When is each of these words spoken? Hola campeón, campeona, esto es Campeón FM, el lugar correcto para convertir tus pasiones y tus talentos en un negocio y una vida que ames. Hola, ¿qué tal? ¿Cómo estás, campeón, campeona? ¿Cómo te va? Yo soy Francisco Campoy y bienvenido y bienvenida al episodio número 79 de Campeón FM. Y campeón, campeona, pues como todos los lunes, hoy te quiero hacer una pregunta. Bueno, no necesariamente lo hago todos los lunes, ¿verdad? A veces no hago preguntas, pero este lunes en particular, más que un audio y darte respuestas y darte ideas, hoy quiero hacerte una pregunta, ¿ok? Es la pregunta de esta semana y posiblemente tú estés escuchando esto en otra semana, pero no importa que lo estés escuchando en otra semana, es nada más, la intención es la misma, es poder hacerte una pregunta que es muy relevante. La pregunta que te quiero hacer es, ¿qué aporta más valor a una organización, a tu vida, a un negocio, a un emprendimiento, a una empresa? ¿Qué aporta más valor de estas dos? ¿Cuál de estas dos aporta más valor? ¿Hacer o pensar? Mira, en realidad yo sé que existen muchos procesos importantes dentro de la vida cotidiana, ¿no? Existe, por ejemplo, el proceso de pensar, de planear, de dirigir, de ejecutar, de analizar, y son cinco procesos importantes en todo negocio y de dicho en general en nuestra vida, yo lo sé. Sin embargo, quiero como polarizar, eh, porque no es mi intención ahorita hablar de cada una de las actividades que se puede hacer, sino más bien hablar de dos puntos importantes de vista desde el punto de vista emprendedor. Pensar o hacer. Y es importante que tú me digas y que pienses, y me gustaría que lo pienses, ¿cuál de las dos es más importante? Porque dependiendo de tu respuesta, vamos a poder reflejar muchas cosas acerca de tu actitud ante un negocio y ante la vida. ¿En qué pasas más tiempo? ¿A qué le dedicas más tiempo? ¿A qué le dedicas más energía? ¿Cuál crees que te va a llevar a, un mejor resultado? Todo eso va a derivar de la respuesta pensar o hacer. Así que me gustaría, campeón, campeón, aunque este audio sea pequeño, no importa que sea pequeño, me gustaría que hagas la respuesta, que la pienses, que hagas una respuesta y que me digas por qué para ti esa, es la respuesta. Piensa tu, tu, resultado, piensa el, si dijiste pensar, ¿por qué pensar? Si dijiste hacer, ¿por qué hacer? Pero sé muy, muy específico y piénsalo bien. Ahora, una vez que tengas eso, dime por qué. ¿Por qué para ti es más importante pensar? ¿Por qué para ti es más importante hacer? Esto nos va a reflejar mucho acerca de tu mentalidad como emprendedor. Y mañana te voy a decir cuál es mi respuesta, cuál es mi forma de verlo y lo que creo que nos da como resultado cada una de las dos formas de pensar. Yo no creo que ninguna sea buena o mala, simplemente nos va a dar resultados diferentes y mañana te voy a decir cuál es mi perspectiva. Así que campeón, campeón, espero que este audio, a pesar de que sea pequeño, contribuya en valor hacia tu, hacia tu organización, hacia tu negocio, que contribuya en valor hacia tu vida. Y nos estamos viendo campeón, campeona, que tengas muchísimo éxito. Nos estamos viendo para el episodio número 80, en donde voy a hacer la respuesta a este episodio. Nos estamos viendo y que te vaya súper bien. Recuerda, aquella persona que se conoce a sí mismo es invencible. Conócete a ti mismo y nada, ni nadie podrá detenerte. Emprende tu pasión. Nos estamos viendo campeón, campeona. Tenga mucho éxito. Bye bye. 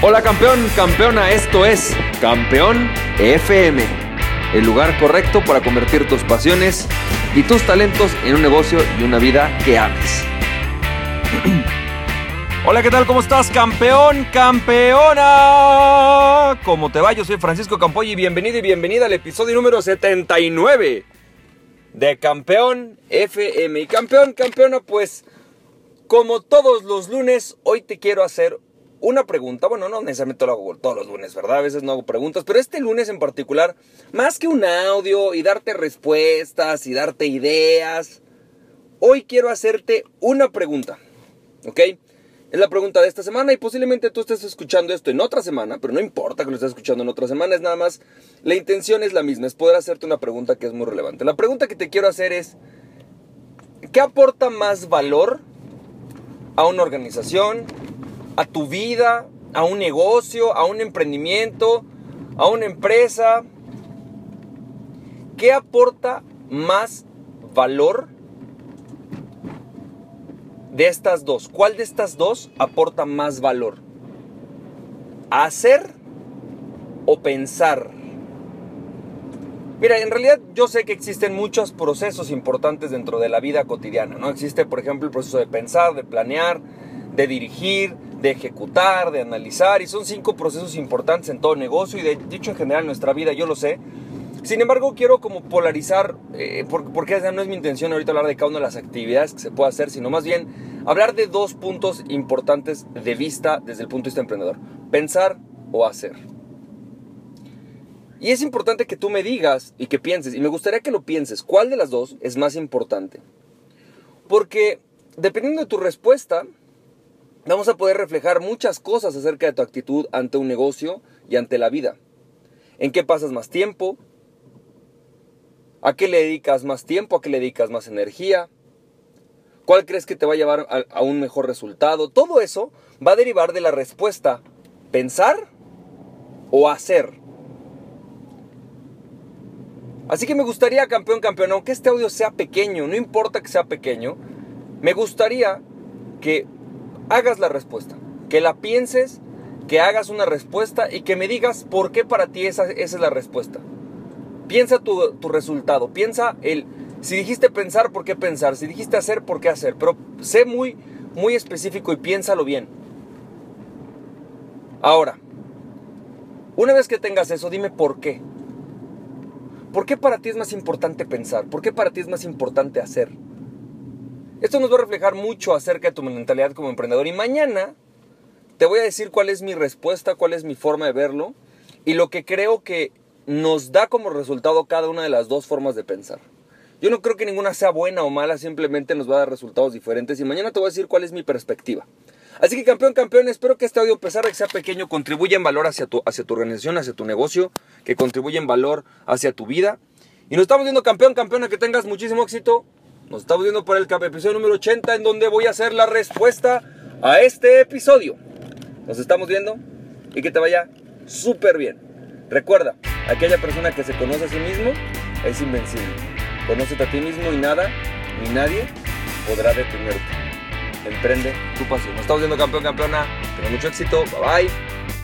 Hola 0.00 0.22
campeón, 0.22 0.64
campeona, 0.76 1.32
esto 1.32 1.66
es 1.66 1.92
Campeón 2.20 2.88
FM, 3.18 3.82
el 4.54 4.64
lugar 4.64 4.96
correcto 5.00 5.42
para 5.44 5.60
convertir 5.60 6.06
tus 6.06 6.22
pasiones 6.22 6.86
y 7.34 7.42
tus 7.42 7.66
talentos 7.66 8.12
en 8.24 8.36
un 8.36 8.42
negocio 8.42 8.78
y 9.00 9.02
una 9.02 9.18
vida 9.18 9.58
que 9.64 9.76
ames. 9.76 10.22
Hola, 12.64 12.80
¿qué 12.80 12.90
tal? 12.90 13.06
¿Cómo 13.06 13.18
estás, 13.18 13.50
campeón, 13.50 14.24
campeona? 14.32 15.26
¿Cómo 16.64 16.92
te 16.92 17.00
va? 17.00 17.12
Yo 17.12 17.24
soy 17.24 17.38
Francisco 17.38 17.76
Campoy 17.76 18.12
y 18.12 18.14
bienvenido 18.14 18.56
y 18.58 18.62
bienvenida 18.62 19.06
al 19.06 19.14
episodio 19.14 19.56
número 19.56 19.82
79 19.82 21.04
de 21.94 22.18
Campeón 22.20 23.00
FM. 23.10 23.80
Y 23.80 23.88
campeón, 23.88 24.32
campeona, 24.32 24.78
pues 24.78 25.24
como 26.06 26.40
todos 26.40 26.84
los 26.84 27.08
lunes, 27.08 27.56
hoy 27.64 27.82
te 27.82 27.98
quiero 27.98 28.22
hacer 28.22 28.60
una 29.00 29.24
pregunta. 29.24 29.66
Bueno, 29.66 29.88
no 29.88 30.00
necesariamente 30.00 30.46
lo 30.46 30.52
hago 30.52 30.76
todos 30.76 30.96
los 30.96 31.06
lunes, 31.06 31.34
¿verdad? 31.34 31.58
A 31.58 31.62
veces 31.62 31.82
no 31.82 31.92
hago 31.92 32.04
preguntas, 32.04 32.44
pero 32.44 32.58
este 32.58 32.80
lunes 32.80 33.08
en 33.08 33.18
particular, 33.18 33.76
más 34.12 34.38
que 34.38 34.48
un 34.48 34.64
audio 34.64 35.34
y 35.34 35.42
darte 35.42 35.74
respuestas 35.74 36.86
y 36.86 36.94
darte 36.94 37.26
ideas, 37.26 38.22
hoy 39.00 39.24
quiero 39.24 39.48
hacerte 39.48 40.04
una 40.20 40.50
pregunta, 40.50 40.98
¿ok? 41.66 41.80
Es 42.50 42.58
la 42.58 42.68
pregunta 42.68 43.02
de 43.02 43.08
esta 43.08 43.22
semana 43.22 43.52
y 43.52 43.58
posiblemente 43.58 44.10
tú 44.10 44.20
estés 44.20 44.42
escuchando 44.42 44.94
esto 44.94 45.10
en 45.10 45.20
otra 45.20 45.42
semana, 45.42 45.78
pero 45.80 45.92
no 45.92 46.00
importa 46.00 46.44
que 46.44 46.50
lo 46.50 46.56
estés 46.56 46.70
escuchando 46.70 47.02
en 47.04 47.10
otra 47.10 47.28
semana, 47.28 47.54
es 47.54 47.60
nada 47.60 47.76
más, 47.76 48.00
la 48.42 48.54
intención 48.54 49.02
es 49.02 49.12
la 49.12 49.22
misma, 49.22 49.46
es 49.46 49.54
poder 49.54 49.76
hacerte 49.76 50.06
una 50.06 50.18
pregunta 50.18 50.56
que 50.56 50.66
es 50.66 50.72
muy 50.72 50.86
relevante. 50.86 51.26
La 51.26 51.36
pregunta 51.36 51.66
que 51.66 51.76
te 51.76 51.90
quiero 51.90 52.08
hacer 52.08 52.32
es, 52.32 52.56
¿qué 53.92 54.00
aporta 54.00 54.48
más 54.48 54.88
valor 54.88 55.40
a 56.56 56.66
una 56.66 56.82
organización, 56.82 57.66
a 58.38 58.44
tu 58.44 58.68
vida, 58.68 59.26
a 59.52 59.64
un 59.64 59.80
negocio, 59.80 60.56
a 60.56 60.64
un 60.64 60.80
emprendimiento, 60.80 61.84
a 62.36 62.46
una 62.46 62.66
empresa? 62.66 63.42
¿Qué 65.36 65.52
aporta 65.52 66.22
más 66.48 67.04
valor 67.52 68.06
de 70.72 70.86
estas 70.86 71.24
dos? 71.24 71.48
¿Cuál 71.48 71.76
de 71.76 71.82
estas 71.82 72.16
dos 72.16 72.52
aporta 72.60 73.06
más 73.06 73.40
valor? 73.40 73.78
¿Hacer 75.30 75.92
o 77.06 77.18
pensar? 77.18 77.90
Mira, 79.80 79.98
en 79.98 80.12
realidad 80.12 80.38
yo 80.54 80.68
sé 80.68 80.84
que 80.84 80.92
existen 80.92 81.34
muchos 81.34 81.72
procesos 81.72 82.30
importantes 82.30 82.92
dentro 82.92 83.18
de 83.18 83.30
la 83.30 83.40
vida 83.40 83.64
cotidiana, 83.64 84.16
¿no? 84.16 84.28
Existe, 84.28 84.64
por 84.64 84.78
ejemplo, 84.78 85.06
el 85.06 85.12
proceso 85.12 85.38
de 85.38 85.48
pensar, 85.48 85.94
de 85.94 86.04
planear, 86.04 86.60
de 87.16 87.26
dirigir, 87.26 87.96
de 88.20 88.30
ejecutar, 88.30 89.10
de 89.10 89.20
analizar, 89.20 89.80
y 89.82 89.86
son 89.86 90.04
cinco 90.04 90.34
procesos 90.34 90.74
importantes 90.74 91.28
en 91.28 91.40
todo 91.40 91.54
negocio 91.56 91.98
y 91.98 92.02
de 92.02 92.16
dicho 92.28 92.50
en 92.50 92.56
general 92.56 92.82
en 92.82 92.86
nuestra 92.86 93.12
vida, 93.12 93.32
yo 93.32 93.46
lo 93.46 93.54
sé. 93.54 93.78
Sin 94.42 94.60
embargo, 94.60 94.94
quiero 94.94 95.20
como 95.20 95.42
polarizar, 95.42 96.16
eh, 96.34 96.64
porque 96.68 97.20
no 97.32 97.42
es 97.42 97.48
mi 97.48 97.54
intención 97.54 97.92
ahorita 97.92 98.12
hablar 98.12 98.26
de 98.26 98.36
cada 98.36 98.48
una 98.48 98.58
de 98.58 98.64
las 98.64 98.76
actividades 98.76 99.34
que 99.34 99.40
se 99.40 99.50
puede 99.50 99.68
hacer, 99.68 99.90
sino 99.90 100.10
más 100.10 100.24
bien 100.24 100.82
hablar 100.86 101.14
de 101.14 101.26
dos 101.26 101.54
puntos 101.54 102.04
importantes 102.08 102.86
de 102.92 103.14
vista 103.14 103.60
desde 103.64 103.82
el 103.82 103.88
punto 103.88 104.04
de 104.04 104.08
vista 104.08 104.20
emprendedor. 104.20 104.56
Pensar 104.90 105.38
o 105.72 105.86
hacer. 105.86 106.12
Y 108.20 108.30
es 108.30 108.42
importante 108.42 108.86
que 108.86 108.96
tú 108.96 109.10
me 109.10 109.22
digas 109.22 109.74
y 109.78 109.86
que 109.86 109.98
pienses, 109.98 110.34
y 110.34 110.40
me 110.40 110.48
gustaría 110.48 110.80
que 110.80 110.90
lo 110.90 111.02
pienses, 111.02 111.42
¿cuál 111.42 111.70
de 111.70 111.76
las 111.76 111.90
dos 111.90 112.16
es 112.20 112.36
más 112.36 112.56
importante? 112.56 113.20
Porque 114.28 114.80
dependiendo 115.16 115.62
de 115.62 115.68
tu 115.68 115.76
respuesta, 115.76 116.44
vamos 117.48 117.68
a 117.68 117.76
poder 117.76 117.96
reflejar 117.96 118.40
muchas 118.40 118.80
cosas 118.80 119.16
acerca 119.16 119.46
de 119.46 119.52
tu 119.52 119.62
actitud 119.62 120.06
ante 120.12 120.38
un 120.38 120.48
negocio 120.48 121.00
y 121.28 121.36
ante 121.36 121.58
la 121.58 121.70
vida. 121.70 121.96
¿En 122.78 122.92
qué 122.92 123.04
pasas 123.04 123.32
más 123.32 123.48
tiempo? 123.48 123.96
¿A 125.80 125.94
qué 125.94 126.08
le 126.08 126.22
dedicas 126.22 126.64
más 126.64 126.84
tiempo? 126.84 127.16
¿A 127.16 127.20
qué 127.20 127.30
le 127.30 127.40
dedicas 127.40 127.70
más 127.70 127.88
energía? 127.88 128.48
¿Cuál 129.64 129.84
crees 129.84 130.06
que 130.06 130.16
te 130.16 130.26
va 130.26 130.32
a 130.32 130.36
llevar 130.36 130.66
a, 130.90 131.02
un 131.02 131.20
mejor 131.20 131.46
resultado? 131.46 132.08
Todo 132.08 132.40
eso 132.40 132.72
va 133.06 133.12
a 133.12 133.16
derivar 133.16 133.52
de 133.52 133.60
la 133.60 133.70
respuesta 133.70 134.42
pensar 134.90 135.50
o 136.50 136.70
hacer. 136.70 137.12
Así 140.08 140.26
que 140.26 140.34
me 140.34 140.42
gustaría, 140.42 140.86
campeón, 140.86 141.20
campeón, 141.20 141.52
aunque 141.52 141.72
este 141.72 141.90
audio 141.90 142.08
sea 142.08 142.30
pequeño, 142.30 142.86
no 142.86 142.96
importa 142.96 143.42
que 143.42 143.48
sea 143.48 143.64
pequeño, 143.64 144.16
me 144.80 144.94
gustaría 144.94 145.60
que 146.22 146.46
hagas 147.08 147.38
la 147.38 147.48
respuesta, 147.48 147.96
que 148.28 148.40
la 148.40 148.54
pienses, 148.54 149.20
que 149.66 149.80
hagas 149.80 150.08
una 150.08 150.24
respuesta 150.24 150.92
y 150.92 151.02
que 151.02 151.16
me 151.16 151.28
digas 151.28 151.64
por 151.64 151.92
qué 151.92 152.04
para 152.04 152.26
ti 152.26 152.46
esa, 152.46 152.70
es 152.70 152.98
la 152.98 153.10
respuesta. 153.10 153.60
Piensa 154.46 154.78
tu, 154.78 155.12
tu, 155.14 155.28
resultado, 155.28 155.88
piensa 155.88 156.36
el, 156.42 156.64
si 157.00 157.16
dijiste 157.16 157.50
pensar, 157.50 157.92
¿por 157.92 158.04
qué 158.04 158.16
pensar? 158.16 158.56
Si 158.56 158.66
dijiste 158.66 158.96
hacer, 158.96 159.22
¿por 159.22 159.40
qué 159.40 159.50
hacer? 159.50 159.76
Pero 159.76 159.96
sé 160.20 160.44
muy, 160.44 160.76
muy 161.14 161.34
específico 161.34 161.92
y 161.92 161.96
piénsalo 161.96 162.44
bien. 162.44 162.68
Ahora, 164.80 165.18
una 166.56 166.72
vez 166.72 166.88
que 166.88 166.98
tengas 166.98 167.30
eso, 167.30 167.50
dime 167.50 167.70
por 167.70 168.00
qué. 168.00 168.20
¿Por 169.72 169.84
qué 169.86 169.96
para 169.96 170.18
ti 170.18 170.30
es 170.30 170.36
más 170.36 170.52
importante 170.52 171.04
pensar? 171.04 171.46
¿Por 171.46 171.60
qué 171.60 171.72
para 171.72 171.90
ti 171.90 172.00
es 172.00 172.08
más 172.08 172.24
importante 172.24 172.80
hacer? 172.80 173.10
Esto 174.40 174.60
nos 174.60 174.70
va 174.70 174.76
a 174.76 174.80
reflejar 174.82 175.16
mucho 175.16 175.52
acerca 175.52 175.88
de 175.88 175.94
tu 175.94 176.02
mentalidad 176.04 176.52
como 176.52 176.70
emprendedor. 176.70 177.08
Y 177.08 177.12
mañana 177.12 177.74
te 178.56 178.66
voy 178.66 178.78
a 178.78 178.82
decir 178.82 179.10
cuál 179.10 179.30
es 179.30 179.42
mi 179.42 179.54
respuesta, 179.54 180.14
cuál 180.14 180.32
es 180.32 180.44
mi 180.44 180.54
forma 180.54 180.86
de 180.86 180.92
verlo 180.92 181.34
y 181.84 181.94
lo 181.94 182.08
que 182.08 182.24
creo 182.24 182.62
que 182.62 182.92
nos 183.26 183.72
da 183.72 183.88
como 183.88 184.10
resultado 184.10 184.66
cada 184.66 184.88
una 184.88 185.02
de 185.02 185.08
las 185.08 185.26
dos 185.26 185.46
formas 185.46 185.74
de 185.74 185.82
pensar. 185.82 186.20
Yo 186.80 186.88
no 186.88 187.02
creo 187.02 187.16
que 187.16 187.26
ninguna 187.26 187.52
sea 187.52 187.70
buena 187.70 188.04
o 188.04 188.10
mala, 188.10 188.38
simplemente 188.38 188.94
nos 188.94 189.10
va 189.10 189.16
a 189.16 189.18
dar 189.18 189.30
resultados 189.30 189.72
diferentes 189.72 190.20
y 190.20 190.24
mañana 190.24 190.52
te 190.52 190.60
voy 190.60 190.68
a 190.68 190.70
decir 190.70 190.86
cuál 190.86 191.02
es 191.02 191.10
mi 191.10 191.24
perspectiva. 191.24 191.88
Así 192.40 192.54
que 192.54 192.62
campeón, 192.62 192.92
campeón, 192.92 193.28
espero 193.28 193.58
que 193.58 193.64
este 193.64 193.80
audio, 193.80 193.94
a 193.94 193.98
pesar 193.98 194.22
de 194.22 194.30
que 194.30 194.36
sea 194.36 194.46
pequeño, 194.46 194.88
contribuya 194.88 195.36
en 195.36 195.42
valor 195.42 195.66
hacia 195.66 195.86
tu, 195.86 196.00
hacia 196.06 196.22
tu 196.22 196.34
organización, 196.34 196.78
hacia 196.78 196.92
tu 196.92 197.04
negocio, 197.04 197.50
que 197.84 197.96
contribuya 197.96 198.38
en 198.38 198.46
valor 198.46 198.84
hacia 199.06 199.32
tu 199.32 199.46
vida. 199.46 199.80
Y 200.30 200.36
nos 200.36 200.42
estamos 200.42 200.64
viendo 200.64 200.84
campeón, 200.84 201.14
campeona, 201.14 201.48
que 201.48 201.58
tengas 201.58 201.84
muchísimo 201.86 202.22
éxito. 202.22 202.64
Nos 203.10 203.22
estamos 203.22 203.42
viendo 203.42 203.64
para 203.64 203.80
el 203.80 203.86
episodio 203.86 204.34
número 204.34 204.54
80, 204.56 204.94
en 204.94 205.02
donde 205.02 205.28
voy 205.28 205.46
a 205.46 205.50
hacer 205.50 205.72
la 205.72 205.86
respuesta 205.86 206.62
a 207.00 207.20
este 207.20 207.60
episodio. 207.60 208.16
Nos 208.86 208.98
estamos 208.98 209.28
viendo 209.28 209.56
y 210.14 210.20
que 210.20 210.30
te 210.30 210.38
vaya 210.38 210.68
súper 211.06 211.56
bien. 211.56 211.78
Recuerda, 212.28 212.74
aquella 213.08 213.38
persona 213.38 213.72
que 213.72 213.82
se 213.82 213.96
conoce 213.96 214.26
a 214.26 214.28
sí 214.28 214.36
mismo 214.36 214.72
es 215.24 215.40
invencible. 215.40 215.86
Conócete 216.46 216.82
a 216.82 216.90
ti 216.90 217.00
mismo 217.00 217.32
y 217.32 217.38
nada, 217.38 217.70
ni 218.22 218.28
nadie 218.28 218.66
podrá 219.26 219.54
detenerte. 219.54 220.00
Emprende 220.84 221.32
tu 221.56 221.64
pasión. 221.64 221.92
Nos 221.92 222.02
estamos 222.02 222.20
viendo 222.20 222.36
campeón, 222.36 222.62
campeona. 222.62 223.06
Tenga 223.36 223.50
mucho 223.50 223.68
éxito. 223.68 224.04
Bye 224.04 224.48
bye. 224.48 224.97